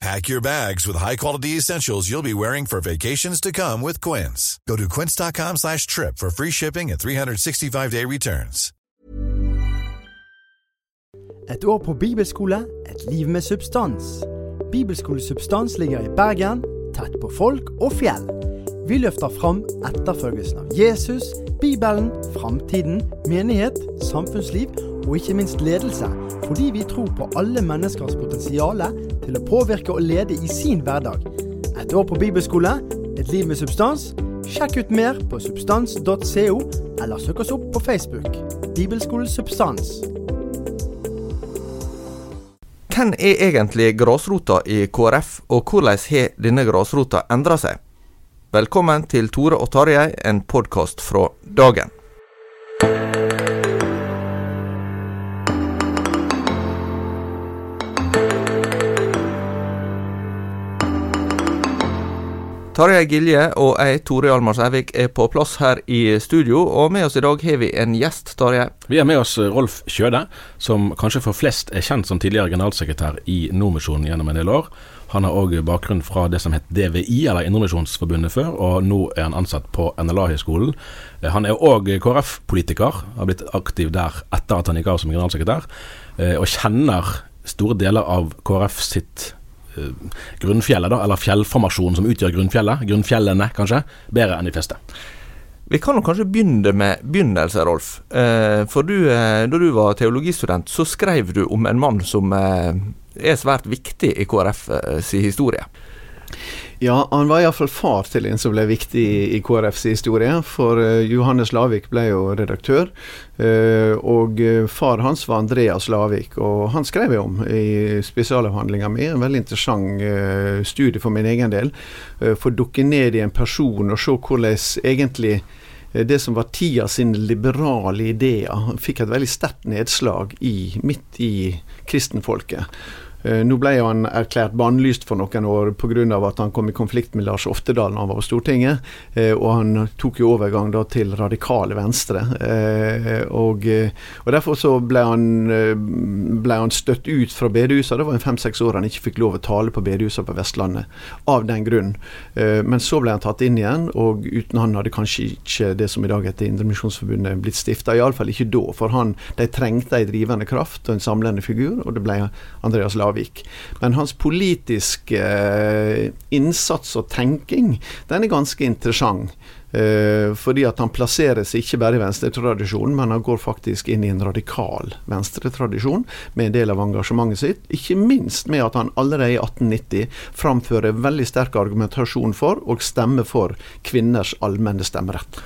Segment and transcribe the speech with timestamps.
[0.00, 4.60] Pack your bags with high-quality essentials you'll be wearing for vacations to come with Quince.
[4.68, 8.72] Go to quince.com slash trip for free shipping and 365-day returns.
[11.48, 14.02] Et år på bibelskole, et liv med substans.
[14.72, 18.26] Bibelskole Substans ligger i Bergen, tett på folk og fjell.
[18.88, 21.22] Vi løfter fram etterfølgelsen av Jesus,
[21.60, 24.68] Bibelen, framtiden, menighet, samfunnsliv
[25.06, 26.08] og ikke minst ledelse,
[26.46, 28.82] fordi vi tror på alle menneskers potensial
[29.24, 31.22] til å påvirke og lede i sin hverdag.
[31.76, 32.76] Et år på bibelskole,
[33.16, 34.10] et liv med substans.
[34.46, 36.58] Sjekk ut mer på substans.co,
[37.02, 38.28] eller søk oss opp på Facebook.
[38.76, 40.00] Bibelskole Substans.
[42.96, 47.82] Hvem er egentlig grasrota i KrF, og hvordan har denne grasrota endra seg?
[48.56, 51.95] Velkommen til Tore og Tarjei, en podkast fra dagen.
[62.76, 67.06] Tarjei Gilje og jeg, Tore Hjalmar Sævik, er på plass her i studio, og med
[67.06, 68.66] oss i dag har vi en gjest, Tarjei.
[68.92, 70.26] Vi har med oss eh, Rolf Kjøde,
[70.60, 74.68] som kanskje for flest er kjent som tidligere generalsekretær i Nordmisjonen gjennom en del år.
[75.14, 79.24] Han har òg bakgrunn fra det som het DVI, eller Indremisjonsforbundet før, og nå er
[79.24, 80.76] han ansatt på NLA-høgskolen.
[81.22, 85.16] Eh, Han er òg KrF-politiker, har blitt aktiv der etter at han gikk av som
[85.16, 85.64] generalsekretær,
[86.18, 89.45] eh, og kjenner store deler av KrF sitt eh,
[90.42, 93.82] grunnfjellet, da, eller fjellformasjonen som utgjør grunnfjellet, grunnfjellene kanskje,
[94.14, 94.78] bedre enn de fleste.
[95.68, 97.88] Vi kan kanskje begynne med begynnelsen, Rolf.
[98.14, 102.32] Eh, for du, eh, da du var teologistudent, så skrev du om en mann som
[102.32, 102.78] eh,
[103.18, 105.64] er svært viktig i KrF eh, si historie.
[106.78, 110.32] Ja, han var iallfall far til en som ble viktig i, KrFs historie.
[110.44, 112.90] For eh, Johannes Lavik ble jo redaktør,
[113.40, 116.36] eh, og eh, far hans var Andreas Lavik.
[116.36, 119.06] Og han skrev jeg om i spesialavhandlinga mi.
[119.08, 120.04] En veldig interessant
[120.68, 121.72] studie for min egen del.
[122.20, 125.40] For å dukke ned i en person og se hvordan egentlig
[125.96, 131.32] det som var tida sine liberale ideer, fikk et veldig sterkt nedslag i, midt i
[131.88, 132.68] kristenfolket.
[133.24, 135.96] Eh, Nå ble han erklært bannlyst for noen år pga.
[136.28, 138.80] at han kom i konflikt med Lars Oftedal når han var på Stortinget.
[139.14, 142.20] eh, Og han tok jo overgang da til radikale venstre.
[142.40, 143.66] eh, Og,
[144.26, 147.96] og derfor så ble han, ble han støtt ut fra bedehusa.
[147.96, 150.86] Det var en fem-seks år han ikke fikk lov å tale på bedehusa på Vestlandet
[151.26, 151.96] av den grunn.
[152.34, 156.04] Men så ble han tatt inn igjen, og uten han hadde kanskje ikke det som
[156.04, 157.94] i dag heter Indremisjonsforbundet blitt stifta.
[157.96, 161.94] Iallfall ikke da, for han, de trengte ei drivende kraft og en samlende figur, og
[161.96, 162.18] det ble
[162.66, 163.44] Andreas Lavik.
[163.80, 167.76] Men hans politiske eh, innsats og tenking,
[168.10, 169.34] den er ganske interessant.
[169.76, 174.12] Eh, fordi at han plasseres ikke bare i venstretradisjonen, men han går faktisk inn i
[174.12, 177.66] en radikal venstretradisjon med en del av engasjementet sitt.
[177.74, 180.06] Ikke minst med at han allerede i 1890
[180.38, 185.42] framfører veldig sterk argumentasjon for og stemmer for kvinners allmenne stemmerett.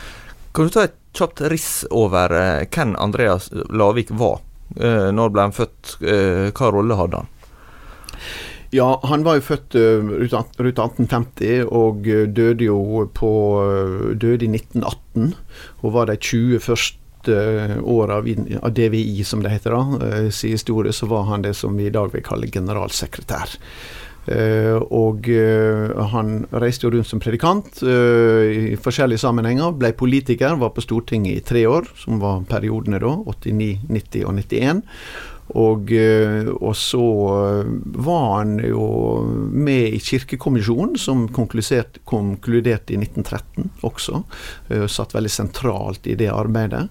[0.54, 4.44] Kan du ta et kjapt riss over eh, hvem Andreas Lavik var?
[4.70, 5.96] Når ble han født?
[5.98, 7.30] Hva rolle hadde han?
[8.70, 14.46] Ja, han var jo født uh, rundt 1850 og uh, døde jo på uh, Døde
[14.46, 15.32] i 1918
[15.82, 17.00] og var de 20 første
[17.84, 18.28] åra av,
[18.72, 22.08] DVI, som det heter da, sin historie, så var han det som vi i dag
[22.14, 23.58] vil kalle generalsekretær.
[24.28, 29.72] Eh, og eh, han reiste jo rundt som predikant eh, i forskjellige sammenhenger.
[29.80, 33.14] Ble politiker, var på Stortinget i tre år, som var periodene da.
[33.32, 34.84] 89, 90 og 91.
[35.58, 35.90] Og,
[36.54, 37.04] og, så
[38.06, 38.84] var han jo
[39.50, 44.22] med i Kirkekommisjonen, som konkluderte i 1913 også.
[44.86, 46.86] Satt veldig sentralt i det arbeidet.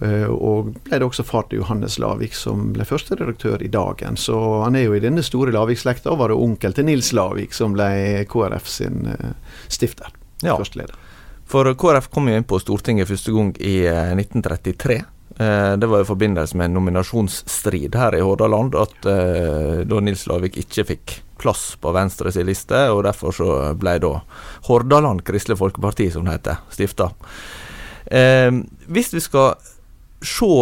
[0.00, 4.16] Eh, og ble det også far til Johannes Lavik, som ble første redaktør i Dagen.
[4.16, 7.52] Så han er jo i denne store Lavik-slekta, og var det onkel til Nils Lavik,
[7.56, 9.32] som ble KrF sin eh,
[9.68, 10.12] stifter.
[10.40, 10.56] Ja.
[10.56, 10.96] Førsteleder.
[11.50, 15.00] For KrF kom jo inn på Stortinget første gang i 1933.
[15.38, 20.58] Eh, det var i forbindelse med en nominasjonsstrid her i Hordaland at da Nils Lavik
[20.60, 23.48] ikke fikk plass på Venstres liste, og derfor så
[23.80, 24.18] ble da
[24.68, 27.10] Hordaland Kristelig Folkeparti, som det heter, stifta.
[28.10, 28.50] Eh,
[28.90, 29.54] hvis vi skal
[30.20, 30.52] se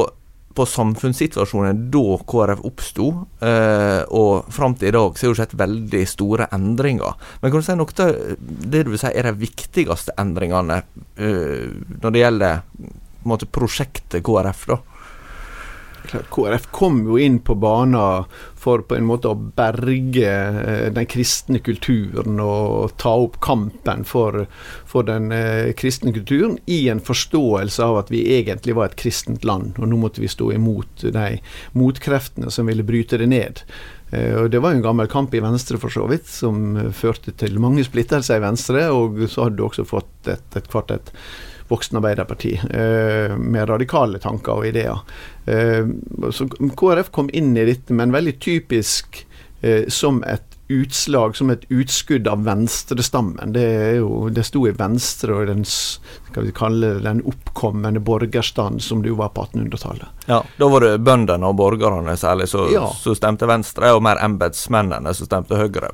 [0.58, 3.08] på samfunnssituasjonen da KrF oppsto,
[3.46, 7.14] eh, og fram til i dag, så har det skjedd veldig store endringer.
[7.40, 10.80] Men kan du si noe av det du vil si er de viktigste endringene
[11.14, 11.68] eh,
[12.02, 12.64] når det gjelder
[13.28, 14.80] måte, prosjektet KrF, da?
[16.08, 18.24] KrF kom jo inn på banen
[18.58, 24.46] for på en måte å berge eh, den kristne kulturen og ta opp kampen for,
[24.88, 29.46] for den eh, kristne kulturen i en forståelse av at vi egentlig var et kristent
[29.46, 31.28] land, og nå måtte vi stå imot de
[31.78, 33.62] motkreftene som ville bryte det ned.
[34.10, 37.36] Eh, og Det var jo en gammel kamp i Venstre for så vidt, som førte
[37.36, 38.88] til mange splittelser i Venstre.
[38.94, 41.14] Og så hadde du også fått et, et kvart et
[41.68, 45.00] voksen Arbeiderparti eh, med radikale tanker og ideer.
[45.46, 45.88] Eh,
[46.34, 49.24] så KrF kom inn i dette, men veldig typisk
[49.60, 53.54] eh, som et utslag, som et utskudd av venstrestammen.
[53.56, 53.68] Det,
[54.36, 55.64] det sto i Venstre og den,
[56.30, 60.06] skal vi kalle det, den oppkommende borgerstand som det jo var på 1800-tallet.
[60.26, 62.86] Ja, Da var det bøndene og borgerne særlig som ja.
[63.16, 65.90] stemte Venstre, og mer embetsmennene som stemte Høyre.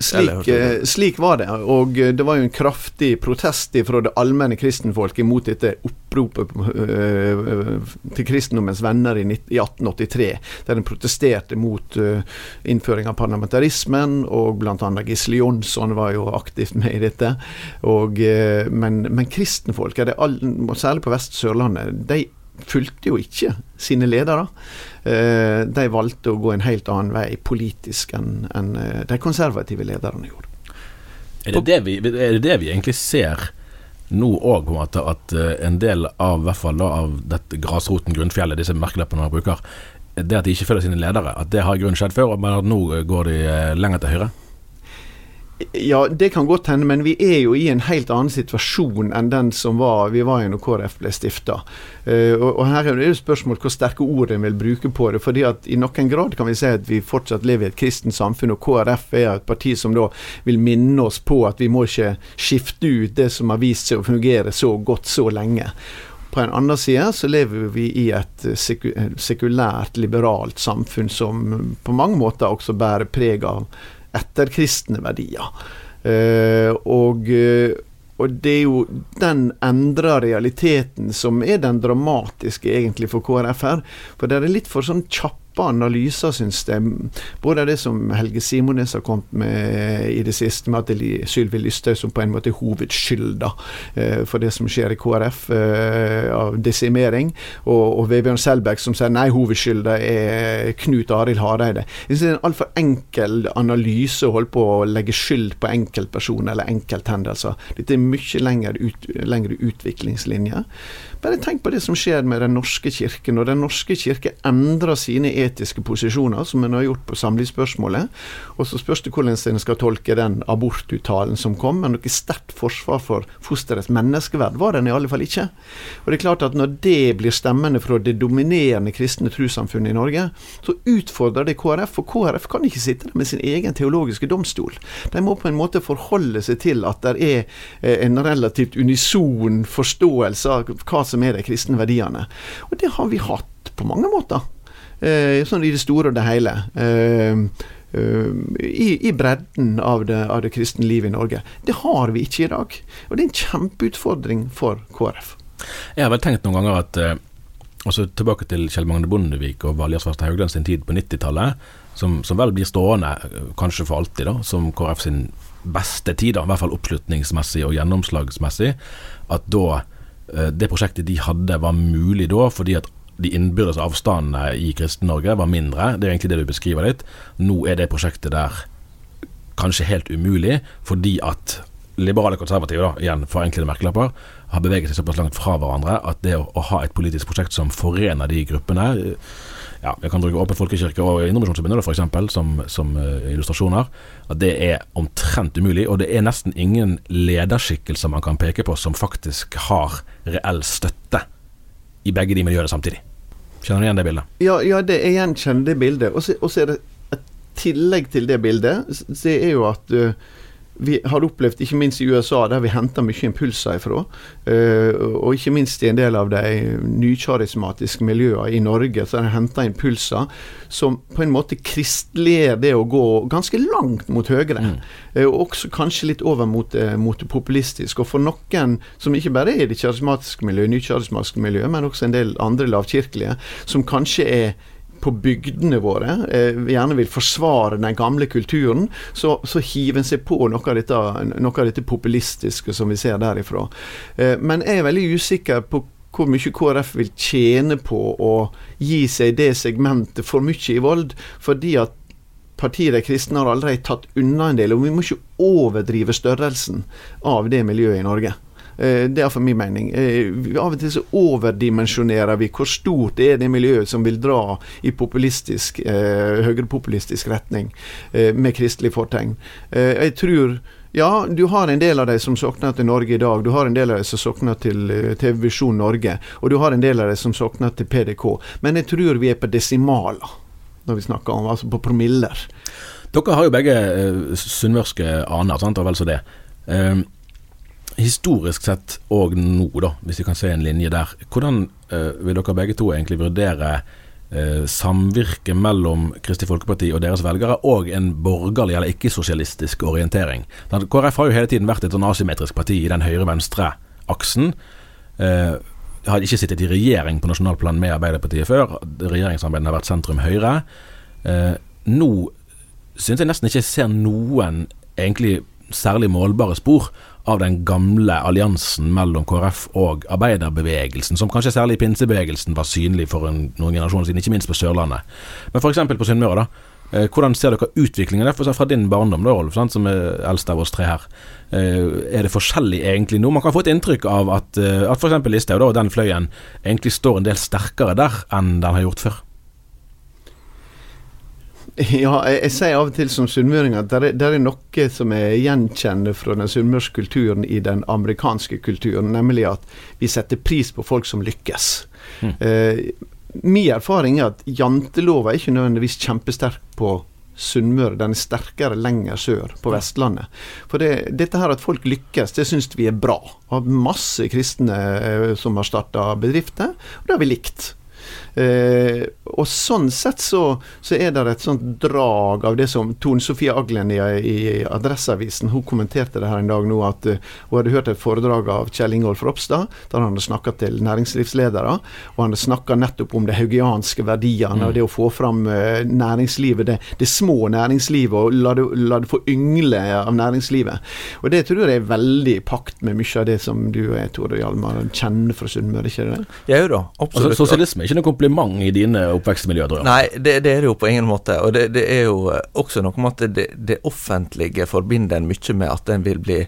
[0.00, 4.56] Slik, eh, slik, var det, og det var jo en kraftig protest fra det allmenne
[4.60, 7.78] kristenfolket mot dette oppropet øh,
[8.14, 10.28] til kristendommens venner i, i 1883,
[10.66, 11.96] der en protesterte mot
[12.64, 14.90] innføring av parlamentarismen og bl.a.
[15.04, 17.34] Gisle Jonsson var jo aktivt med i dette.
[17.88, 19.02] Og, eh, men,
[19.76, 20.38] men all,
[20.78, 22.24] særlig på Vest-Sørlandet, de
[22.70, 24.46] fulgte jo ikke sine ledere.
[25.02, 29.86] Eh, de valgte å gå en helt annen vei politisk enn en eh, de konservative
[29.86, 30.50] lederne gjorde.
[31.44, 33.50] Er det det vi, det det vi egentlig ser
[34.14, 39.24] nå òg, at en del av, hvert fall da, av dette grasroten, grunnfjellet, disse merkelappene
[39.24, 39.60] man bruker,
[40.14, 42.60] det at de ikke følger sine ledere, at det har i grunnen skjedd før, men
[42.60, 44.30] at nå går de eh, lenger til høyre?
[45.72, 49.28] Ja, det kan godt hende, men vi er jo i en helt annen situasjon enn
[49.30, 51.60] den som var, vi var i når KrF ble stifta.
[52.04, 55.12] Eh, og, og, her er det jo spørsmål hvor sterke ord en vil bruke på
[55.14, 55.22] det.
[55.22, 58.16] fordi at I noen grad kan vi si at vi fortsatt lever i et kristent
[58.18, 60.08] samfunn, og KrF er et parti som da
[60.42, 64.02] vil minne oss på at vi må ikke skifte ut det som har vist seg
[64.02, 65.70] å fungere så godt så lenge.
[66.34, 71.76] På en annen side så lever vi i et eh, eh, sekulært, liberalt samfunn som
[71.86, 73.68] på mange måter også bærer preg av
[74.16, 75.52] etterkristne verdier.
[76.04, 77.30] Uh, og,
[78.18, 78.82] og, det er jo
[79.20, 83.80] den endra realiteten som er den dramatiske egentlig for KrF her.
[84.20, 86.82] For det er litt for sånn kjapp kjappe analyser, syns jeg.
[87.42, 91.26] Både det som Helge Simones har kommet med i det siste, med at det er
[91.26, 93.50] Sylvi Lysthaug som på en måte er hovedskylda
[93.96, 97.34] eh, for det som skjer i KrF eh, av desimering,
[97.66, 101.86] og, og Vebjørn Selbekk som sier nei, hovedskylda er Knut Arild Hareide.
[102.08, 105.70] Jeg synes Det er en altfor enkel analyse å holde på å legge skyld på
[105.70, 107.58] enkeltpersoner eller enkelthendelser.
[107.78, 110.64] Dette er mye lengre, ut, lengre utviklingslinjer.
[111.24, 113.38] Bare tenk på det som skjer med Den norske kirken.
[113.38, 118.08] Når Den norske kirke endrer sine etiske posisjoner, som en har gjort på samlivsspørsmålet,
[118.56, 121.82] og så spørs det hvordan en skal tolke den abortuttalen som kom.
[121.82, 125.48] Men noe sterkt forsvar for fosterets menneskeverd var den i alle fall ikke.
[126.04, 129.96] Og det er klart at Når det blir stemmende fra det dominerende kristne trossamfunnet i
[129.96, 130.28] Norge,
[130.62, 131.96] så utfordrer det KrF.
[131.96, 134.78] For KrF kan ikke sitte der med sin egen teologiske domstol.
[135.12, 137.42] De må på en måte forholde seg til at det er
[137.82, 142.28] eh, en relativt unison forståelse av hva som er de kristne verdiene.
[142.70, 144.44] Og det har vi hatt på mange måter.
[145.00, 146.54] Eh, sånn i det store og det hele.
[146.78, 147.42] Eh,
[147.94, 148.32] eh,
[148.64, 151.42] i, i, bredden av det, av det, kristne livet i Norge.
[151.66, 152.80] Det har vi ikke i dag.
[153.08, 155.36] Og det er en kjempeutfordring for KrF.
[155.96, 157.00] Jeg har vel tenkt noen ganger at
[157.84, 161.58] altså Tilbake til Kjell Magne Bondevik og Valgerd Svarstad Haugland sin tid på 90-tallet,
[161.94, 163.10] som, som, vel blir stående,
[163.60, 165.26] kanskje for alltid, da, som KrF sin
[165.64, 168.72] beste tid, da, i hvert fall oppslutningsmessig og gjennomslagsmessig,
[169.36, 169.82] at da
[170.56, 172.88] det prosjektet de hadde var mulig da, fordi at
[173.22, 175.94] de innbyrdes avstandene i Kristen-Norge var mindre.
[175.98, 177.04] Det er egentlig det du beskriver litt.
[177.38, 178.64] Nå er det prosjektet der
[179.60, 181.60] kanskje helt umulig, fordi at
[181.96, 184.10] liberale konservative, da, igjen for enkelte merkelapper,
[184.50, 187.54] har beveget seg såpass langt fra hverandre at det å, å ha et politisk prosjekt
[187.54, 188.86] som forener de gruppene
[189.84, 192.32] ja, Jeg kan bruke Åpen folkekirke og Indremisjonsforbundet f.eks.
[192.32, 193.90] Som, som uh, illustrasjoner.
[194.32, 195.84] At det er omtrent umulig.
[195.92, 201.26] Og det er nesten ingen lederskikkelser man kan peke på som faktisk har reell støtte
[202.04, 203.00] i begge de miljøene samtidig.
[203.64, 204.32] Kjenner du igjen det bildet?
[204.44, 206.14] Ja, ja det, jeg gjenkjenner det bildet.
[206.14, 206.78] Og så er det
[207.16, 210.12] et tillegg til det bildet, det er jo at uh,
[210.74, 215.36] vi har opplevd, ikke minst i USA, der vi henter mye impulser ifra, uh, og
[215.36, 216.42] ikke minst i en del av de
[216.82, 220.26] nykarismatiske miljøene i Norge, så de henter impulser
[220.72, 224.58] som på en måte kristliggjør det å gå ganske langt mot høyre.
[224.58, 224.76] Mm.
[225.14, 228.02] Uh, og også kanskje litt over mot, uh, mot, det populistiske.
[228.02, 232.08] Og for noen som ikke bare er i det karismatiske miljøet, nykarismatiske miljøet, men også
[232.08, 233.38] en del andre lavkirkelige,
[233.70, 234.72] som kanskje er
[235.04, 240.24] på bygdene våre eh, gjerne vil forsvare den gamle kulturen, så, så hiver en seg
[240.28, 241.00] på noe av, dette,
[241.34, 243.66] noe av, dette, populistiske som vi ser derifra.
[244.16, 245.84] Eh, men jeg er veldig usikker på
[246.14, 248.34] hvor mye KrF vil tjene på å
[248.78, 252.00] gi seg det segmentet for mye i vold, fordi at
[252.54, 256.84] partiet De kristne har allerede tatt unna en del, og vi må ikke overdrive størrelsen
[257.26, 258.30] av det miljøet i Norge.
[258.78, 259.90] Eh, det er for min mening.
[259.94, 264.56] Eh, av og til så overdimensjonerer vi hvor stort er det miljøet som vil dra
[264.82, 267.72] i populistisk, eh, høyrepopulistisk retning,
[268.12, 269.34] med kristelig fortegn.
[269.72, 270.58] Jeg tror
[270.92, 273.42] ja, du har en del av de som sokner til Norge i dag.
[273.44, 274.86] Du har en del av de som sokner til
[275.18, 276.18] TV Visjon Norge.
[276.42, 278.24] Og du har en del av de som sokner til PDK.
[278.60, 280.38] Men jeg tror vi er på desimaler
[280.84, 282.46] når vi snakker om altså på promiller.
[283.14, 283.76] Dere har jo begge
[284.38, 286.20] sunnmørske aner, sant, og vel så det.
[286.68, 287.02] Uh,
[288.00, 291.12] historisk sett og nå, da, hvis vi kan se en linje der.
[291.30, 293.70] Hvordan eh, vil dere begge to egentlig vurdere
[294.30, 300.46] eh, samvirket mellom Kristelig Folkeparti og deres velgere og en borgerlig eller ikke-sosialistisk orientering?
[300.70, 304.52] KrF har jo hele tiden vært et sånn asymmetrisk parti i den høyre-venstre-aksen.
[305.22, 305.54] Eh,
[306.04, 308.78] har ikke sittet i regjering på nasjonalplan med Arbeiderpartiet før.
[309.00, 310.54] Regjeringssamarbeidet har vært sentrum høyre.
[311.24, 311.54] Eh,
[311.88, 312.10] nå
[312.94, 314.66] syns jeg nesten ikke jeg ser noen
[315.00, 315.40] egentlig
[315.74, 316.90] særlig målbare spor
[317.30, 323.30] av den gamle alliansen mellom KrF og arbeiderbevegelsen, som kanskje særlig pinsebevegelsen var synlig for
[323.30, 325.06] en, noen generasjoner siden, ikke minst på Sørlandet.
[325.54, 325.82] Men f.eks.
[325.96, 326.70] på Sunnmøre, da.
[326.94, 330.60] Eh, hvordan ser dere utviklingen der, fra din barndom, da, Rolf, som er eldst av
[330.62, 331.06] oss tre her?
[331.50, 333.32] Eh, er det forskjellig egentlig nå?
[333.32, 335.24] Man kan få et inntrykk av at, eh, at f.eks.
[335.32, 336.28] Listhaug og den fløyen
[336.62, 339.23] egentlig står en del sterkere der enn den har gjort før.
[341.74, 345.32] Ja, jeg, jeg, sier av og til som sunnmøring at det er, noe som er
[345.40, 349.66] gjenkjenner fra den sunnmørske kulturen i den amerikanske kulturen, nemlig at
[349.98, 351.72] vi setter pris på folk som lykkes.
[352.22, 352.34] Mm.
[352.38, 352.84] Eh,
[353.42, 357.00] min erfaring er at jantelova er ikke nødvendigvis kjempesterk på
[357.34, 357.96] Sunnmøre.
[357.98, 360.30] Den er sterkere lenger sør, på Vestlandet.
[360.70, 363.18] For det, dette her at folk lykkes, det syns vi er bra.
[363.18, 367.72] Vi Har masse kristne eh, som har starta bedrifter, og det har vi likt.
[368.34, 370.42] Eh, og sånn sett så,
[370.80, 375.52] så, er det et sånt drag av det som Tone Sofie Aglen i, i Adresseavisen
[375.52, 378.72] hun kommenterte det her en dag nå, at uh, hun hadde hørt et foredrag av
[378.74, 381.76] Kjell Ingolf Ropstad, der han hadde snakka til næringslivsledere.
[382.14, 384.66] Og han hadde snakka nettopp om de haugianske verdiene mm.
[384.68, 389.00] og det å få fram uh, næringslivet, det, det, små næringslivet, og la det, la
[389.02, 390.94] det, få yngle av næringslivet.
[391.22, 393.96] Og det tror jeg er veldig i pakt med mye av det som du og
[393.98, 396.20] jeg, Tore Hjalmar, kjenner fra Sunnmøre, ikke det?
[396.50, 397.32] Jeg jo da, absolutt.
[397.32, 399.86] Altså, sosialisme er ikke noe kompliment i dine oppvekstmiljøer, tror jeg.
[399.88, 401.38] Nei, det, det, er det jo på ingen måte.
[401.44, 405.56] Og det, det er jo også noe med at det, det, offentlige forbinder en mye
[405.60, 406.40] med at en vil bli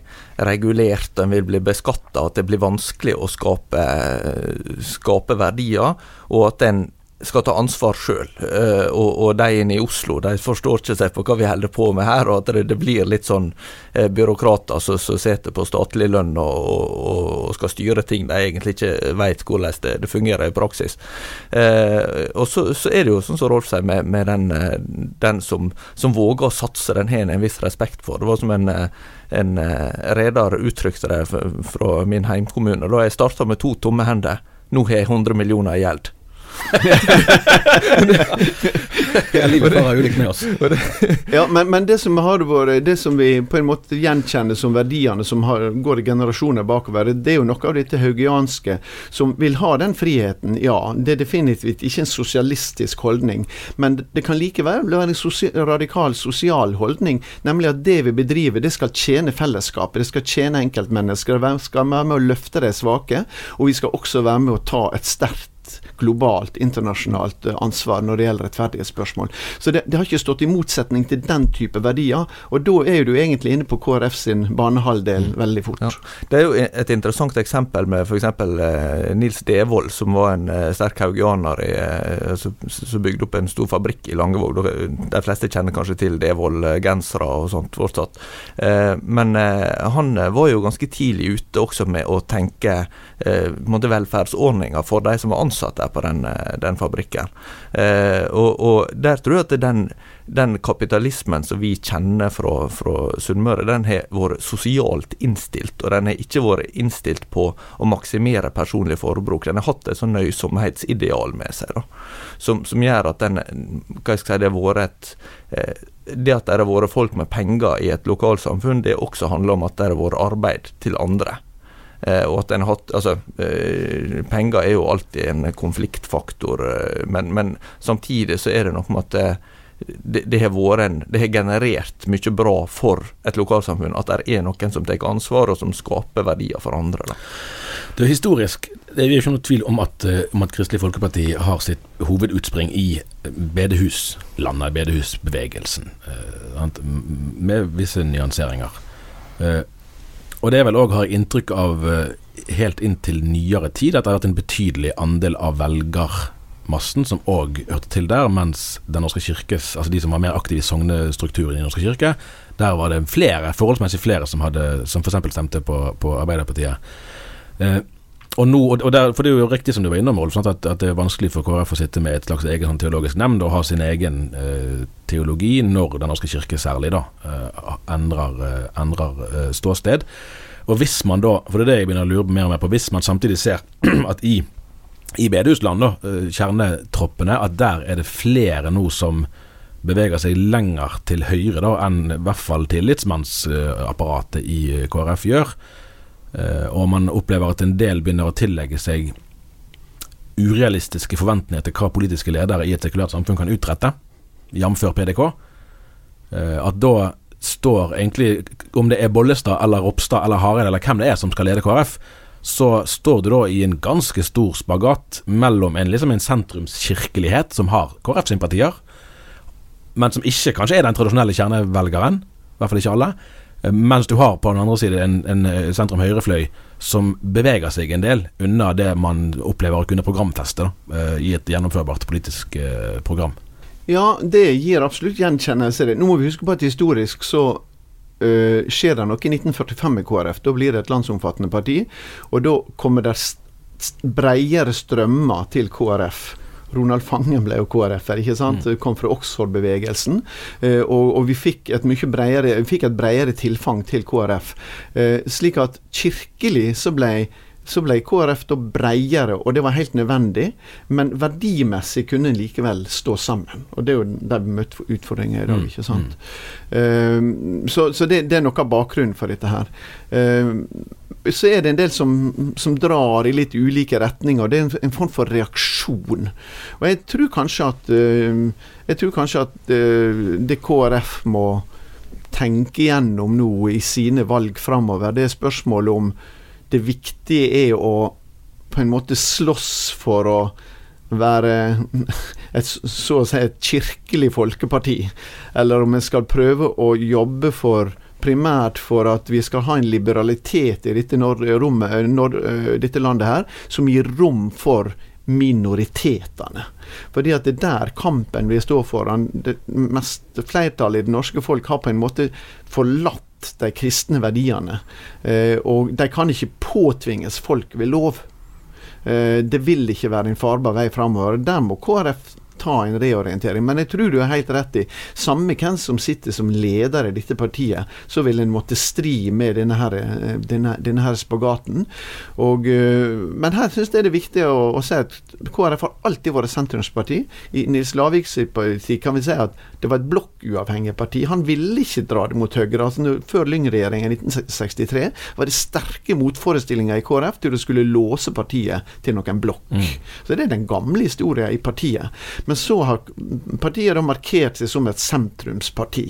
[0.48, 3.86] regulert, en vil bli beskatta, at det blir vanskelig å skape,
[4.96, 5.96] skape verdier,
[6.30, 6.86] og at en
[7.20, 8.28] skal ta ansvar sjøl.
[8.40, 11.70] Uh, og, og, de inne i Oslo de forstår ikke seg på hva vi holder
[11.72, 13.48] på med her, og at det, det blir litt sånn
[13.96, 16.90] uh, byråkrater som sitter på statlig lønn og, og,
[17.46, 20.98] og, skal styre ting de egentlig ikke vet hvordan det, det fungerer i praksis.
[21.54, 24.50] Uh, og så, så, er det jo sånn som Rolf sier, med, med den,
[25.22, 28.20] den som, som, våger å satse, den har en viss respekt for.
[28.20, 28.68] Det var som en
[29.34, 29.58] en
[30.14, 32.86] reder uttrykte det fra min heimkommune.
[32.86, 34.38] Da jeg starta med to tomme hender.
[34.70, 36.12] Nå har jeg 100 millioner i gjeld
[39.32, 40.44] ja, livet farer ulikt med oss.
[41.32, 44.74] ja, men, men, det som har vært Det som vi på en måte gjenkjenner som
[44.74, 48.78] verdiene som har, går i generasjoner bakover, det er jo noe av dette haugianske
[49.10, 50.58] som vil ha den friheten.
[50.62, 53.46] Ja, det er definitivt ikke en sosialistisk holdning,
[53.76, 58.60] men det kan likevel være en sosia radikal sosial holdning, nemlig at det vi bedriver,
[58.62, 62.72] det skal tjene fellesskapet, det skal tjene enkeltmennesker, det skal være med å løfte de
[62.74, 63.24] svake,
[63.58, 68.04] og vi skal også være med å ta et sterkt et globalt, internasjonalt eh, ansvar
[68.06, 69.32] når det gjelder rettferdighetsspørsmål.
[69.58, 73.06] Så det, det, har ikke stått i motsetning til den type verdier, og da er
[73.06, 75.36] du egentlig inne på KrF sin banehalvdel mm.
[75.40, 75.82] veldig fort.
[75.84, 75.92] Ja.
[76.30, 78.26] Det er jo et interessant eksempel med f.eks.
[78.26, 83.70] Eh, Nils Devold, som var en eh, sterk haugianer eh, som bygde opp en stor
[83.70, 84.62] fabrikk i Langevåg.
[85.12, 88.20] De fleste kjenner kanskje til Devold-gensere og sånt fortsatt.
[88.62, 92.86] Eh, men han var jo ganske tidlig ute også med å tenke
[93.96, 97.30] velferdsordninger for de som var ansatt der på den, eh, den fabrikken.
[97.72, 99.88] Eh, og, og, der tror jeg at den,
[100.26, 105.82] den kapitalismen som vi kjenner fra, fra Sunnmøre, den har vært sosialt innstilt.
[105.82, 109.48] Og den har ikke vært innstilt på å maksimere personlig forbruk.
[109.48, 111.84] Den har hatt et sånn nøysomhetsideal med seg, da,
[112.38, 115.12] som, som, gjør at den hva jeg si, det har vært et
[115.56, 119.56] eh, det at det har vært folk med penger i et lokalsamfunn, det også handler
[119.56, 121.40] om at det har vært arbeid til andre.
[122.06, 127.04] Eh, og at en har hatt Altså, eh, penger er jo alltid en konfliktfaktor, eh,
[127.10, 129.40] men, men, samtidig så er det noe med at
[129.86, 134.46] det, det, har en, det har generert mye bra for et lokalsamfunn at det er
[134.46, 137.10] noen som tar ansvar, og som skaper verdier for andre.
[137.10, 137.18] Da.
[137.98, 138.70] Det er historisk.
[138.94, 143.02] Det er ikke noe tvil om at, om at Kristelig Folkeparti har sitt hovedutspring i
[143.26, 145.90] bedehuslandet, bedehusbevegelsen,
[147.36, 148.72] med visse nyanseringer.
[150.42, 154.04] Og det er vel òg, har jeg inntrykk av, eh, helt inntil nyere tid, at
[154.04, 159.02] det har vært en betydelig andel av velgermassen som òg hørte til der, mens Den
[159.02, 162.16] norske kirkes, altså de som var mer aktive i sognestrukturen i Den norske kirke,
[162.58, 165.32] der var det flere, forholdsmessig flere som, hadde, som f.eks.
[165.32, 166.76] stemte på, på Arbeiderpartiet.
[167.60, 167.80] Eh,
[168.36, 170.66] og nå, og der, for Det er jo riktig som du var innom, Rolf, at,
[170.66, 173.44] at, det er vanskelig for KrF å sitte med et slags egen sånn teologisk nemnd
[173.44, 178.66] og ha sin egen eh, teologi når Den norske kirke særlig da eh, endrer, eh,
[178.82, 180.04] endrer eh, ståsted.
[180.66, 182.60] Og hvis man da, for det er det jeg begynner å lure mer og mer
[182.60, 183.64] på, hvis man samtidig ser
[184.12, 184.40] at i,
[185.16, 189.24] i bedehusland, da, eh, kjernetroppene, at der er det flere nå som
[189.86, 194.60] beveger seg lenger til høyre da enn i hvert fall tillitsmannsapparatet i
[194.92, 195.52] KrF gjør.
[196.36, 199.14] Eh, og man opplever at en del begynner å tillegge seg
[200.36, 203.94] urealistiske forventninger til hva politiske ledere i et sekulært samfunn kan utrette,
[204.52, 204.84] jf.
[204.98, 205.22] PDK.
[206.36, 208.44] Eh, at da står egentlig,
[208.76, 211.64] om det er Bollestad eller Ropstad eller Hareide eller hvem det er som skal lede
[211.64, 211.96] KrF,
[212.46, 217.72] så står du da i en ganske stor spagat mellom en, liksom en sentrumskirkelighet som
[217.72, 218.76] har KrF-sympatier,
[219.96, 223.10] men som ikke kanskje er den tradisjonelle kjernevelgeren, i hvert fall ikke alle,
[223.72, 226.46] mens du har på den andre side en, en eh, sentrum-høyrefløy
[226.78, 231.34] som beveger seg en del unna det man opplever å kunne programteste da, eh, i
[231.38, 232.58] et gjennomførbart politisk
[233.04, 233.36] program.
[233.86, 235.86] Ja, det gir absolutt gjenkjennelse.
[235.94, 240.06] Nå må vi huske på at historisk så uh, skjer det noe i 1945 med
[240.08, 240.40] KrF.
[240.42, 241.84] Da blir det et landsomfattende parti,
[242.32, 243.14] og da kommer det
[244.02, 246.24] bredere strømmer til KrF.
[246.76, 248.66] Ronald Fangen ble jo KrF-er, ikke sant?
[248.66, 248.78] Mm.
[248.82, 250.20] Kom fra Oxford-bevegelsen.
[250.60, 254.54] Eh, og, og, vi fikk et mye bredere, vi fikk et bredere tilfang til KrF.
[254.94, 257.12] Eh, slik at kirkelig så ble
[257.70, 260.50] så ble KrF da breiere, og det var helt nødvendig.
[260.88, 263.66] Men verdimessig kunne en likevel stå sammen.
[263.76, 265.66] Og det er jo der vi møter utfordringer i dag, mm.
[265.70, 266.16] ikke sant.
[266.70, 269.70] Uh, så, så det, det, er noe av bakgrunnen for dette her.
[270.12, 270.64] Uh,
[271.26, 272.10] så er det en del som,
[272.56, 274.50] som, drar i litt ulike retninger.
[274.50, 276.30] Det er en, en form for reaksjon.
[276.78, 281.48] Og jeg tror kanskje at, uh, jeg tror kanskje at uh, det KrF må
[282.36, 286.10] tenke gjennom nå i sine valg framover, det er spørsmålet om
[286.72, 288.14] det viktige er å
[288.70, 290.40] på en måte slåss for å
[291.08, 291.52] være
[292.52, 294.98] et, så å si et kirkelig folkeparti,
[295.54, 299.86] eller om vi skal prøve å jobbe for primært for at vi skal ha en
[299.86, 301.92] liberalitet i dette, rommet,
[302.82, 304.90] dette landet her, som gir rom for
[305.26, 306.64] minoritetene.
[307.14, 309.28] Fordi at det er der kampen vi står foran.
[309.32, 312.28] Det meste flertallet i det norske folk har på en måte
[312.70, 313.25] forlatt
[313.60, 314.80] de kristne verdiene.
[315.22, 318.22] Eh, og de kan ikke påtvinges folk ved lov.
[319.06, 321.38] Eh, det vil ikke være en farbar vei framover.
[321.38, 323.64] Der må KrF ta en reorientering.
[323.64, 327.12] Men jeg tror du har helt rett i Samme hvem som sitter som leder i
[327.14, 331.84] dette partiet, så vil en måtte stri med denne, her, eh, denne, denne her spagaten.
[332.40, 335.14] Og, men her syns jeg det er viktig å, å, si at
[335.52, 337.22] KrF har alltid vært sentrumsparti.
[337.52, 341.24] I Nils Laviks parti kan vi si at det var et blokkuavhengig parti.
[341.28, 342.86] Han ville ikke dra det mot Høyre.
[342.86, 345.04] Altså, før Lyng-regjeringen i 1963
[345.36, 349.64] var det sterke motforestillinger i KrF til å skulle låse partiet til noen blokk.
[349.70, 349.84] Mm.
[350.24, 352.14] Så det er den gamle historien i partiet.
[352.46, 353.02] Men så har
[353.62, 356.06] partiet da markert seg som et sentrumsparti.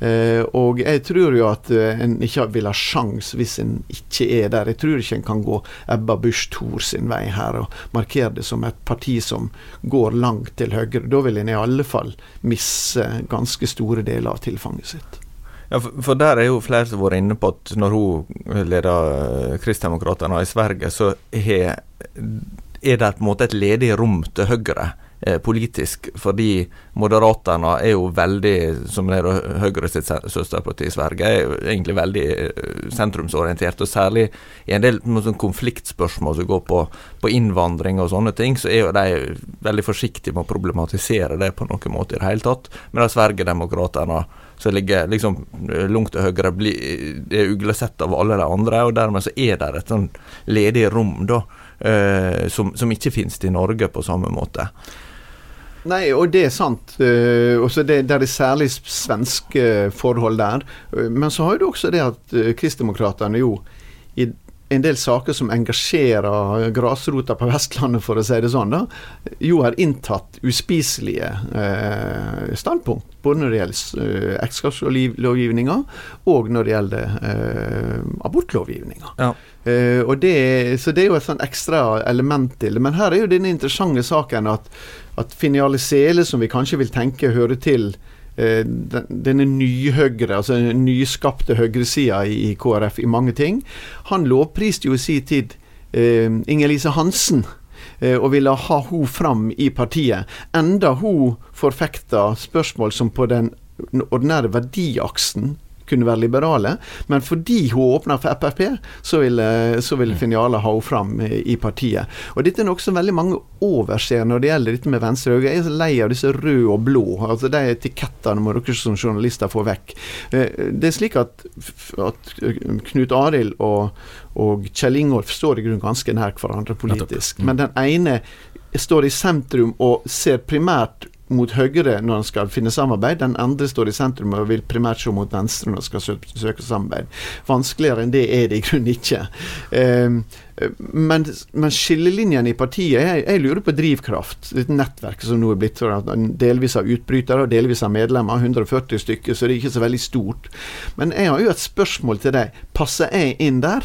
[0.00, 4.28] Eh, og jeg tror jo at eh, en ikke vil ha sjans hvis en ikke
[4.42, 4.72] er der.
[4.72, 5.60] Jeg tror ikke en kan gå
[5.92, 9.50] Ebba Busch Thor sin vei her og markere det som et parti som
[9.82, 11.06] går langt til høyre.
[11.06, 12.14] Da vil en i alle fall
[12.46, 15.20] misse ganske store deler av tilfanget sitt.
[15.68, 19.08] Ja, for, der er jo flere som har vært inne på at når hun leder
[19.16, 21.80] eh, Kristdemokraterna i Sverige, så er,
[22.14, 24.94] er det på en måte et ledig rom til Høyre eh,
[25.42, 26.66] politisk, fordi
[27.00, 31.96] Moderaterna er jo veldig, som det er Høyre sitt søsterparti i Sverige, er jo egentlig
[31.96, 33.80] veldig eh, sentrumsorientert.
[33.80, 34.26] Og særlig
[34.66, 36.82] i en del sånn konfliktspørsmål som går på,
[37.22, 41.52] på, innvandring og sånne ting, så er jo de veldig forsiktige med å problematisere det
[41.56, 42.70] på noen måte i det hele tatt.
[42.92, 44.24] Men Sverigedemokraterna
[44.58, 45.36] som ligger liksom
[45.72, 46.52] eh, langt til høyre,
[47.30, 48.84] er uglesett av alle de andre.
[48.88, 50.08] og Dermed så er det et sånn
[50.48, 51.42] ledig rom da,
[51.78, 54.70] eh, som, som, ikke finnes i Norge på samme måte.
[55.86, 56.96] Nei, og det er sant.
[57.00, 60.66] Uh, også det, det er særlig svenske forhold der.
[60.94, 63.56] Uh, men så har du også det at uh, kristdemokratene jo
[64.16, 64.30] i
[64.68, 68.82] en del saker som engasjerer grasrota på Vestlandet, for å si det sånn, da,
[69.38, 73.18] jo har inntatt uspiselige eh, standpunkt.
[73.22, 75.78] Både når det gjelder eh, ekteskapslovgivninga,
[76.32, 77.96] og når det gjelder eh,
[78.26, 79.14] abortlovgivninga.
[79.22, 79.32] Ja.
[79.66, 80.02] Eh,
[80.78, 82.82] så det er jo et sånn ekstra element til det.
[82.82, 84.70] Men her er jo denne interessante saken at,
[85.16, 87.94] at Finiale Sele, som vi kanskje vil tenke hører til
[88.36, 88.64] Eh,
[89.08, 93.62] denne nyhøyre, altså den nyskapte høyresida i, KrF i mange ting.
[94.10, 95.54] Han lovpriste jo i sin tid
[95.96, 97.46] eh, Inger-Lise Hansen
[98.02, 100.28] eh, og ville ha hun fram i partiet.
[100.52, 103.54] Enda hun forfekta spørsmål som på den
[104.10, 105.56] ordinære verdiaksen
[105.88, 106.76] kunne være liberale.
[107.12, 108.62] Men fordi hun åpner for Frp,
[109.02, 109.40] så vil,
[109.82, 112.10] så vil Finiale ha henne fram i partiet.
[112.34, 115.38] Og Dette er noe som veldig mange overser når det gjelder dette med venstre.
[115.44, 117.04] Jeg er så lei av disse røde og blå.
[117.28, 119.96] altså De etikettene må dere som journalister få vekk.
[120.32, 121.46] Eh, det er slik at,
[122.02, 122.34] at
[122.90, 123.96] Knut Arild og,
[124.34, 127.42] og Kjell Ingolf står i grunnen ganske nær hverandre politisk.
[127.46, 128.20] Men den ene
[128.76, 133.20] står i sentrum og ser primært mot Høyre når han skal finne samarbeid.
[133.22, 136.64] Den andre står i sentrum og vil primært se mot venstre når han skal søke,
[136.64, 137.10] samarbeid.
[137.48, 139.22] Vanskeligere enn det er det i grunnen ikke.
[139.74, 140.20] Eh,
[140.78, 144.52] men, men skillelinjene i partiet jeg, jeg, lurer på drivkraft.
[144.56, 145.82] Dette nettverket som nå er blitt
[146.40, 148.40] delvis av utbrytere og delvis av medlemmer.
[148.40, 150.50] 140 stykker, så det er ikke så veldig stort.
[150.96, 152.64] Men jeg har jo et spørsmål til deg.
[152.76, 153.84] Passer jeg inn der?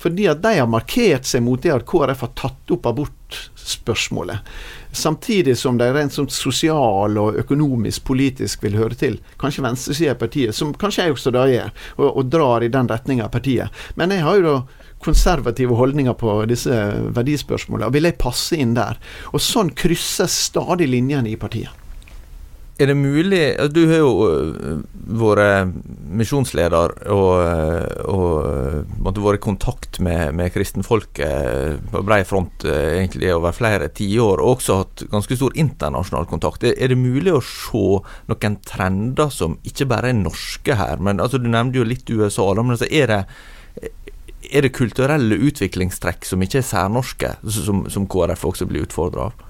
[0.00, 4.52] Fordi at de har markert seg mot det at KrF har tatt opp abortspørsmålet.
[4.92, 9.18] Samtidig som de rent sånn sosial og økonomisk, politisk vil høre til.
[9.40, 12.90] Kanskje venstresida i partiet, som kanskje jeg også da er, og, og drar i den
[12.90, 13.82] retninga av partiet.
[14.00, 14.56] Men jeg har jo da
[15.00, 16.76] konservative holdninger på disse
[17.16, 19.00] verdispørsmålene, og vil jeg passe inn der?
[19.32, 21.79] Og sånn krysses stadig linjene i partiet.
[22.80, 23.42] Er det mulig
[23.74, 24.78] Du har jo øh,
[25.20, 25.74] vært
[26.20, 32.64] misjonsleder og, øh, og øh, måtte vært i kontakt med, med kristenfolket på brei front
[32.64, 36.64] egentlig over flere tiår, og også hatt ganske stor internasjonal kontakt.
[36.64, 37.84] Er det mulig å se
[38.30, 40.98] noen trender som ikke bare er norske her?
[41.04, 43.22] men altså Du nevnte jo litt USA, men altså er det
[44.50, 49.46] er det kulturelle utviklingstrekk som ikke er særnorske, som, som KrF også blir utfordra av?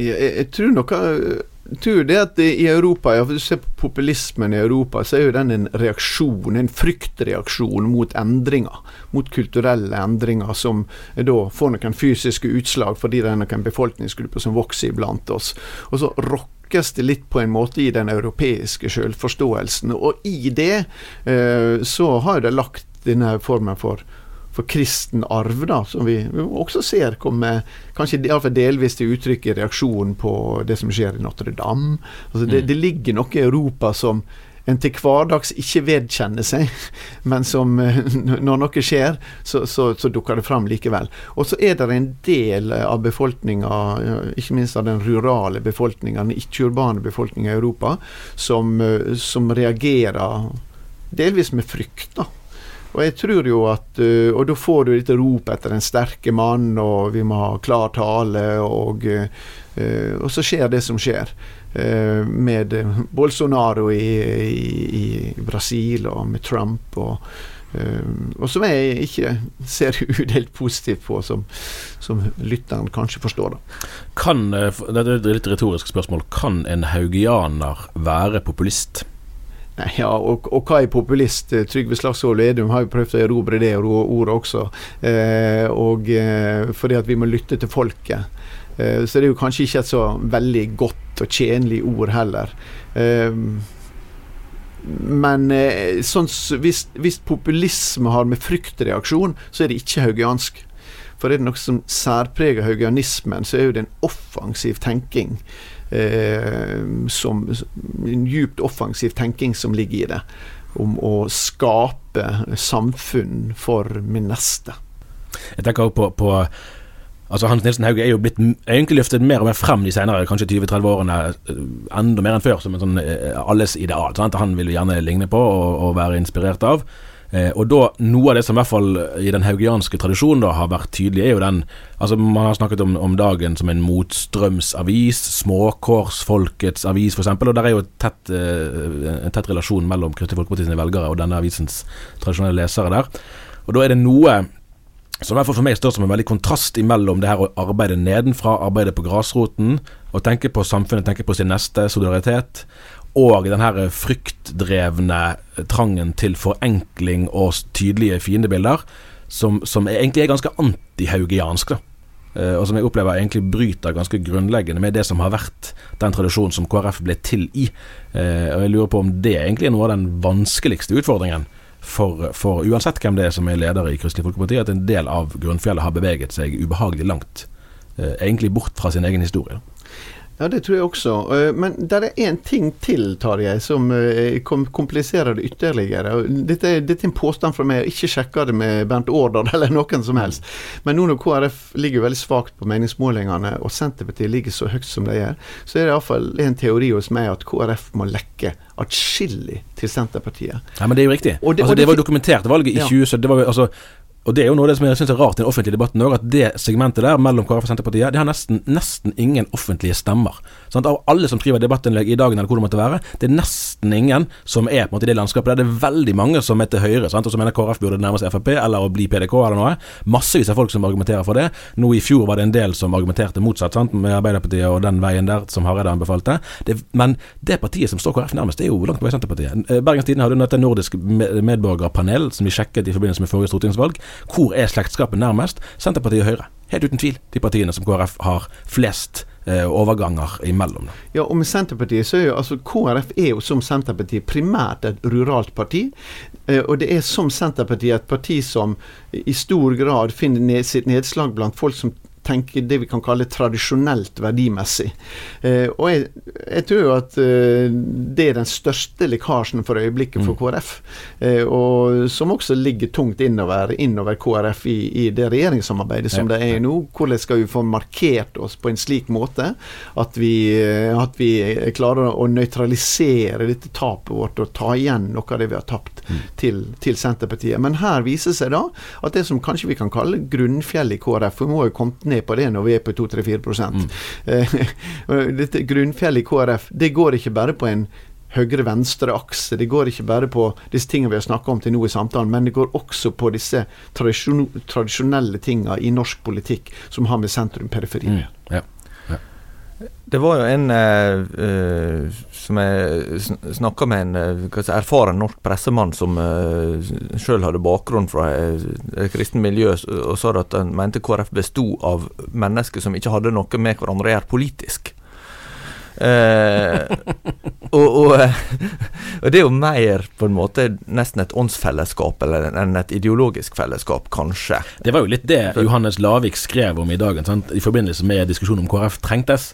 [0.00, 1.42] Jeg, jeg, tror noe
[1.80, 5.26] tror det at i Europa, ja, hvis du ser på populismen i Europa, så er
[5.26, 8.82] jo den en reaksjon, en fryktreaksjon mot endringer.
[9.10, 10.84] Mot kulturelle endringer som
[11.16, 15.52] da får noen fysiske utslag fordi det er noen befolkningsgrupper som vokser iblant oss.
[15.90, 19.94] Og så rokkes det litt på en måte i den europeiske selvforståelsen.
[19.94, 20.84] Og i det
[21.24, 24.02] eh, så har det lagt denne formen for
[24.52, 27.62] for kristen arv, da, som vi, også ser komme
[27.96, 30.32] kanskje iallfall delvis til uttrykk i reaksjonen på
[30.68, 31.96] det som skjer i Notre-Dame.
[32.32, 32.66] Altså det, mm.
[32.68, 34.20] det, ligger noe i Europa som
[34.68, 36.68] en til hverdags ikke vedkjenner seg,
[37.32, 37.80] men som
[38.46, 41.08] når noe skjer, så, så, så dukker det fram likevel.
[41.32, 43.72] Og så er det en del av befolkninga,
[44.36, 47.96] ikke minst av den rurale befolkninga, den ikke-urbane befolkninga i Europa,
[48.36, 48.76] som,
[49.16, 50.52] som reagerer
[51.10, 52.12] delvis med frykt.
[52.20, 52.28] da
[52.92, 56.34] og jeg tror jo at uh, Og da får du dette ropet etter den sterke
[56.34, 61.32] mann, og vi må ha klar tale, og, uh, og så skjer det som skjer.
[61.72, 62.74] Uh, med
[63.16, 64.04] Bolsonaro i,
[64.44, 67.34] i, i, Brasil, og med Trump, og,
[67.72, 69.30] og som jeg ikke
[69.64, 71.46] ser udelt positivt på, som,
[72.04, 73.54] som lytteren kanskje forstår.
[73.54, 73.78] Da.
[74.20, 76.26] Kan, det er et litt retorisk spørsmål.
[76.28, 79.06] Kan en haugianer være populist?
[79.98, 81.52] Ja, og, og, hva er populist?
[81.70, 84.66] Trygve Slagsvold Vedum har jo prøvd å erobre det ordet også.
[85.00, 88.28] Eh, og eh, fordi at vi må lytte til folket.
[88.78, 92.52] Eh, så det er jo kanskje ikke et så veldig godt og tjenlig ord heller.
[92.98, 93.38] Eh,
[95.22, 96.28] men eh, sånn,
[96.62, 100.64] hvis, hvis, populisme har med fryktreaksjon, så er det ikke haugiansk.
[101.22, 105.36] For er det noe som særpreger haugianismen, så er jo det en offensiv tenking.
[105.92, 106.78] Eh,
[107.12, 107.42] som,
[108.06, 110.20] en djupt offensiv tenking som ligger i det.
[110.80, 114.78] Om å skape samfunn for min neste.
[115.56, 116.32] Jeg tenker også på, på
[117.32, 118.36] Altså Hans Nilsen Hauge er jo blitt
[118.68, 121.14] egentlig løftet mer og mer frem de senere kanskje 20-30 årene,
[121.48, 121.62] eh,
[121.96, 124.12] enda mer enn før, som en sånn eh, alles ideal.
[124.18, 124.36] Sant?
[124.36, 126.84] Han vil vi gjerne ligne på og, og være inspirert av.
[127.32, 128.88] Eh, og da, Noe av det som i hvert fall
[129.24, 131.62] i den haugianske tradisjonen da har vært tydelig, er jo den
[132.02, 137.30] altså Man har snakket om, om dagen som en motstrømsavis, småkårsfolkets avis f.eks.
[137.32, 141.20] Og der er jo tett, eh, en tett relasjon mellom Kristelig Folkeparti sine velgere og
[141.22, 141.84] denne avisens
[142.20, 143.08] tradisjonelle lesere der.
[143.64, 144.42] Og da er det noe
[145.22, 147.50] som i hvert fall for meg står som en veldig kontrast imellom det her å
[147.62, 149.76] arbeide nedenfra, arbeide på grasroten,
[150.12, 152.64] og tenke på samfunnet, tenke på sin neste, solidaritet,
[153.18, 155.22] og den her fryktdrevne
[155.68, 158.84] trangen til forenkling og tydelige fiendebilder,
[159.28, 161.74] som, som egentlig er ganske antihaugiansk.
[161.74, 161.80] da.
[162.32, 166.14] Uh, og som jeg opplever egentlig bryter ganske grunnleggende med det som har vært den
[166.16, 167.66] tradisjonen som KrF ble til i.
[168.14, 171.44] Uh, og jeg lurer på om det egentlig er noe av den vanskeligste utfordringen
[171.82, 175.10] for, for, uansett hvem det er som er leder i Kristelig Folkeparti, at en del
[175.10, 177.46] av grunnfjellet har beveget seg ubehagelig langt.
[177.98, 179.58] Eh, egentlig bort fra sin egen historie.
[180.38, 181.14] Ja, det tror jeg også.
[181.34, 186.16] Eh, men det er én ting til, Tarjei, som eh, kompliserer det ytterligere.
[186.26, 190.04] Dette, dette, er en påstand fra meg, ikke sjekka det med Bernt Årdal eller noen
[190.06, 190.46] som helst.
[190.86, 195.06] Men nå når KrF ligger veldig svakt på meningsmålingene, og Senterpartiet ligger så høyt som
[195.06, 199.62] de gjør, så er det iallfall en teori hos meg at KrF må lekke atskillig
[199.78, 200.74] til Senterpartiet.
[200.78, 201.34] Ja, Men det er jo riktig.
[201.38, 202.88] Det, altså, det, det var dokumentert valget i ja.
[202.88, 203.30] 2017.
[203.46, 203.68] Altså,
[204.22, 205.74] og det er jo noe av det som jeg syns er rart i den offentlige
[205.74, 209.48] debatten òg, at det segmentet der mellom KrF og Senterpartiet, det har nesten, nesten ingen
[209.56, 210.36] offentlige stemmer.
[210.70, 213.34] Sånn av alle som skriver debattinnlegg i dagen eller hvor det måtte være, det er
[213.34, 215.62] nesten ingen som er på en måte i det landskapet der.
[215.62, 217.26] Det er veldig mange som er til høyre, sant?
[217.26, 219.72] og som mener KrF burde nærme seg Frp eller å bli PDK eller noe.
[220.14, 221.48] Massevis av folk som argumenterer for det.
[221.82, 223.96] Nå i fjor var det en del som argumenterte motsatt, sant?
[223.96, 226.38] med Arbeiderpartiet og den veien der som Hareide anbefalte.
[226.68, 229.66] Det, men det partiet som står KrF nærmest, det er jo langt på vei Senterpartiet.
[229.82, 233.98] Bergens Tidende hadde dette nordisk medborgerpanel som vi sjekket i forbindelse med forrige stortingsvalg.
[234.32, 235.62] Hvor er slektskapet nærmest?
[235.78, 236.48] Senterpartiet og Høyre.
[236.72, 240.88] Helt uten tvil de partiene som KrF har flest eh, overganger imellom.
[241.12, 245.04] Ja, og med Senterpartiet så er jo altså KrF er jo som Senterpartiet primært et
[245.04, 245.84] ruralt parti.
[246.46, 248.78] Eh, og det er som Senterpartiet et parti som
[249.12, 251.92] i stor grad finner ned, sitt nedslag blant folk som
[252.22, 254.88] tenke det vi kan kalle tradisjonelt verdimessig.
[255.42, 256.04] Eh, og jeg,
[256.46, 257.72] jeg, tror at eh,
[258.16, 260.38] det er den største lekkasjen for øyeblikket for mm.
[260.40, 260.70] KrF.
[261.18, 266.36] Eh, og som også ligger tungt innover, innover KrF i, i, det regjeringssamarbeidet som ja.
[266.36, 266.78] det er nå.
[266.94, 269.52] Hvordan skal vi få markert oss på en slik måte
[269.98, 271.32] at vi, eh, at vi
[271.76, 276.04] klarer å nøytralisere dette tapet vårt og ta igjen noe av det vi har tapt
[276.06, 276.22] mm.
[276.40, 277.58] til, til, Senterpartiet.
[277.62, 278.66] Men her viser seg da
[279.02, 282.04] at det som kanskje vi kan kalle grunnfjellet i KrF, for vi må jo kommet
[282.08, 283.40] ned på det når vi er på 2-3-4
[283.72, 283.86] mm.
[285.40, 287.86] Dette grunnfjellet i KrF, det går ikke bare på en
[288.32, 289.56] høyre-venstre akse.
[289.60, 292.30] Det går ikke bare på disse tingene vi har snakka om til nå i samtalen,
[292.32, 293.64] men det går også på disse
[293.96, 298.22] tradisjonelle tingene i norsk politikk som har med sentrum-periferi mm.
[298.56, 298.62] ja.
[300.04, 303.20] Det var jo en uh, som jeg
[303.56, 304.16] snakka med en
[304.50, 306.78] uh, erfaren norsk pressemann som uh,
[307.20, 312.10] sjøl hadde bakgrunn fra et kristent miljø, og sa at han mente KrF besto av
[312.32, 314.92] mennesker som ikke hadde noe med hverandre å gjøre politisk.
[316.02, 316.82] Uh,
[317.70, 318.12] og, og,
[319.22, 323.54] og, det er jo mer på en måte nesten et åndsfellesskap eller enn et ideologisk
[323.58, 324.58] fellesskap, kanskje.
[324.82, 327.54] Det var jo litt det Johannes Lavik skrev om i dagen, sant?
[327.54, 329.52] i forbindelse med diskusjonen om KrF trengtes.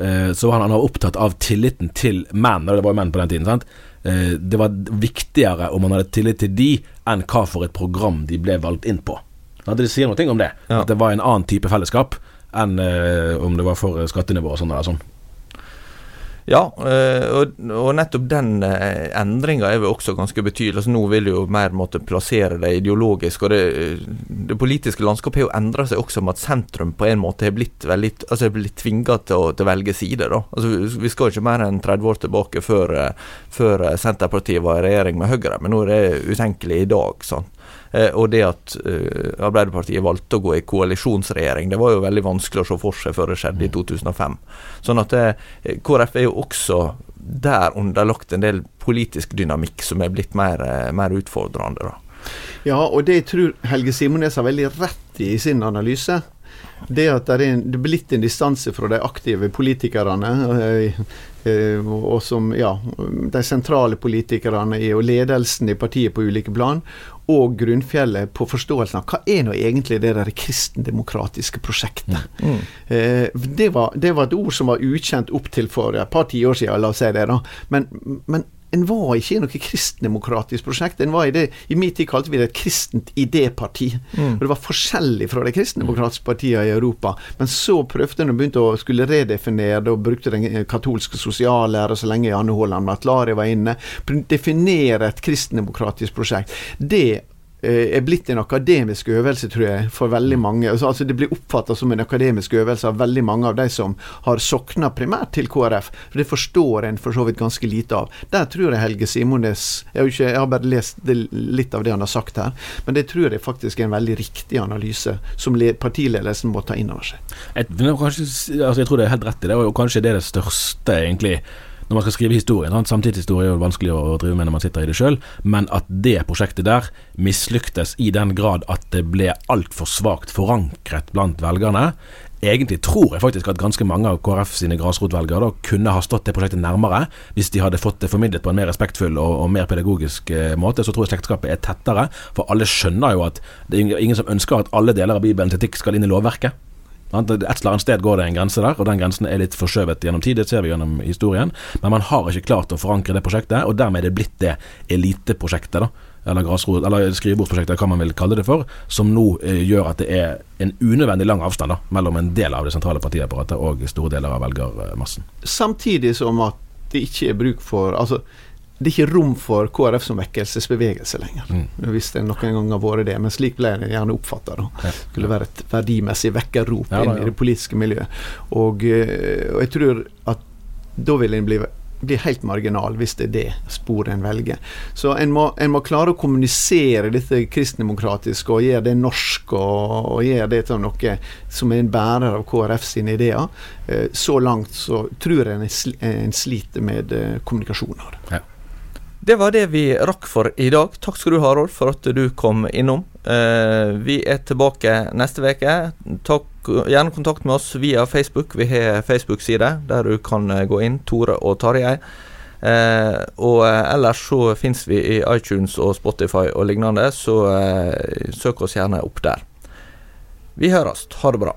[0.00, 3.00] Eh, så var han, han var opptatt av tilliten til menn, og det var jo
[3.02, 3.48] menn på den tiden.
[3.48, 3.66] sant?
[4.02, 6.70] Eh, det var viktigere om man hadde tillit til de,
[7.10, 9.18] enn hva for et program de ble valgt inn på.
[9.66, 10.50] Det sier noe om det.
[10.70, 10.80] Ja.
[10.80, 12.16] At det var en annen type fellesskap
[12.56, 14.72] enn eh, om det var for skattenivå og sånn.
[14.72, 15.02] Eller sånn.
[16.50, 17.60] Ja, eh, og,
[17.94, 20.80] nettopp den eh, endringa er jo også ganske betydelig.
[20.80, 23.44] Altså, nå vil jo mer måtte plassere det ideologisk.
[23.46, 23.60] og Det,
[24.50, 27.54] det politiske landskapet har jo endra seg også med at sentrum på en måte har
[27.54, 30.26] blitt altså blitt tvinga til, til, å velge side.
[30.26, 30.42] da.
[30.50, 34.88] Altså, Vi skal ikke mer enn 30 år tilbake før, eh, før Senterpartiet var i
[34.88, 37.22] regjering med Høyre, men nå er det utenkelig i dag.
[37.30, 37.46] sånn.
[37.92, 42.22] Eh, og det at uh, Arbeiderpartiet valgte å gå i koalisjonsregjering, det var jo veldig
[42.26, 44.36] vanskelig å se for seg før det skjedde i 2005.
[44.86, 45.32] Sånn at uh,
[45.86, 46.80] KrF er jo også
[47.20, 50.62] der underlagt en del politisk dynamikk som er blitt mer,
[50.96, 51.90] mer utfordrende.
[51.90, 51.98] da.
[52.64, 56.20] Ja, og det jeg tror Helge Simones har veldig rett i i sin analyse.
[56.88, 61.00] Det at det er, en, det er blitt en distanse fra de aktive politikerne, eh,
[61.48, 62.72] eh, og som, ja,
[63.36, 66.80] de sentrale politikerne og ledelsen i partiet på ulike plan,
[67.30, 72.28] og grunnfjellet på forståelsen av hva er nå egentlig det der kristendemokratiske prosjektet.
[72.42, 72.60] Mm.
[72.88, 76.58] Eh, det, var, det var et ord som var ukjent opptil for et par tiår
[76.62, 77.26] siden, la oss si det.
[77.30, 77.40] da.
[77.72, 77.88] Men,
[78.26, 81.00] men en var ikke i noe kristendemokratisk prosjekt.
[81.00, 83.90] En var I det, i min tid kalte vi det et kristent idéparti.
[84.16, 84.36] Mm.
[84.36, 87.14] Og Det var forskjellig fra de kristendemokratiske partiene i Europa.
[87.38, 91.96] Men så prøvde en å begynne å skulle redefinere det, og brukte den katolske sosiallæra
[91.98, 93.76] så lenge Janne Haaland Matlari var inne.
[94.30, 96.54] Definere et kristendemokratisk prosjekt.
[96.78, 97.29] Det Eh,
[97.62, 100.70] er blitt en akademisk øvelse, tror jeg, for veldig mange.
[100.70, 103.96] Altså, altså Det blir oppfatta som en akademisk øvelse av veldig mange av de som
[104.26, 105.90] har sokna primært til KrF.
[106.10, 108.10] For det forstår en for så vidt ganske lite av.
[108.30, 111.84] Der tror jeg Helge Simones Jeg har, ikke, jeg har bare lest det, litt av
[111.84, 112.52] det han har sagt her,
[112.86, 116.92] men det tror jeg faktisk er en veldig riktig analyse som partiledelsen må ta inn
[116.94, 117.34] over seg.
[117.56, 118.26] Jeg, kanskje,
[118.60, 120.96] altså jeg tror det er helt rett i det, og kanskje det er det største,
[120.96, 121.40] egentlig
[121.90, 122.72] når man skal skrive historien.
[122.72, 122.92] Sant?
[122.92, 125.88] Samtidshistorie er jo vanskelig å drive med når man sitter i det sjøl, men at
[125.90, 126.86] det prosjektet der
[127.18, 131.90] mislyktes i den grad at det ble altfor svakt forankret blant velgerne.
[132.40, 136.32] Egentlig tror jeg faktisk at ganske mange av KrF sine grasrotvelgere kunne ha stått det
[136.32, 137.02] prosjektet nærmere
[137.36, 140.54] hvis de hadde fått det formidlet på en mer respektfull og, og mer pedagogisk eh,
[140.56, 140.86] måte.
[140.86, 142.06] Så tror jeg slektskapet er tettere,
[142.38, 145.58] for alle skjønner jo at det er ingen som ønsker at alle deler av Bibelens
[145.58, 146.56] etikk skal inn i lovverket.
[147.10, 150.04] Et eller annet sted går det en grense der, og den grensen er litt forskjøvet
[150.06, 150.38] gjennom tid.
[150.38, 151.50] Det ser vi gjennom historien.
[151.82, 154.54] Men man har ikke klart å forankre det prosjektet, og dermed er det blitt det
[154.92, 155.90] eliteprosjektet, da.
[156.28, 160.08] Eller, eller skrivebordsprosjektet, hva man vil kalle det for, som nå eh, gjør at det
[160.12, 164.12] er en unødvendig lang avstand da, mellom en del av det sentrale partiapparatet og store
[164.12, 165.24] deler av velgermassen.
[165.42, 166.60] Samtidig som at
[166.92, 168.20] det ikke er bruk for altså
[168.80, 171.48] det er ikke rom for KrF som vekkelsesbevegelse lenger.
[171.52, 171.90] Mm.
[171.92, 173.16] Hvis det noen gang har vært det.
[173.20, 174.54] Men slik ble det gjerne oppfatta.
[174.56, 177.18] Det skulle være et verdimessig vekkerrop ja, ja.
[177.20, 178.22] i det politiske miljøet.
[178.56, 180.00] Og, eh, og jeg tror
[180.32, 180.46] at
[180.96, 181.58] da vil en bli,
[182.00, 184.56] bli helt marginal, hvis det er det sporet en velger.
[184.96, 190.14] Så en må, en må klare å kommunisere dette kristendemokratiske og gjøre det norsk, og,
[190.14, 191.18] og gjøre det til noe
[191.52, 193.44] som er en bærer av KrF sine ideer.
[193.92, 195.60] Eh, så langt så tror jeg
[196.00, 198.24] en, sliter med eh, kommunikasjon av det.
[198.38, 198.42] Ja.
[199.22, 200.94] Det var det vi rakk for i dag.
[201.04, 203.02] Takk skal du ha, Rolf, for at du kom innom.
[203.20, 205.74] Uh, vi er tilbake neste uke.
[206.88, 208.56] Gjerne kontakt med oss via Facebook.
[208.56, 210.98] Vi har Facebook-side der du kan eh, gå inn.
[211.04, 211.98] Tore og Tarjei.
[212.60, 217.42] Eh, og uh, ellers så fins vi i iTunes og Spotify og lignende, så
[218.36, 219.44] søk oss gjerne opp der.
[220.56, 221.08] Vi høres.
[221.20, 221.56] Ha det bra.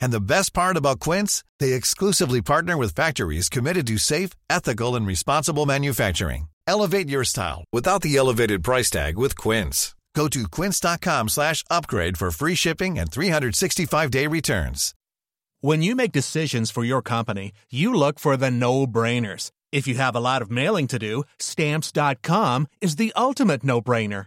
[0.00, 4.96] And the best part about Quince, they exclusively partner with factories committed to safe, ethical
[4.96, 6.48] and responsible manufacturing.
[6.66, 9.94] Elevate your style without the elevated price tag with Quince.
[10.14, 14.94] Go to quince.com/upgrade for free shipping and 365-day returns.
[15.60, 19.50] When you make decisions for your company, you look for the no-brainers.
[19.72, 24.26] If you have a lot of mailing to do, stamps.com is the ultimate no-brainer.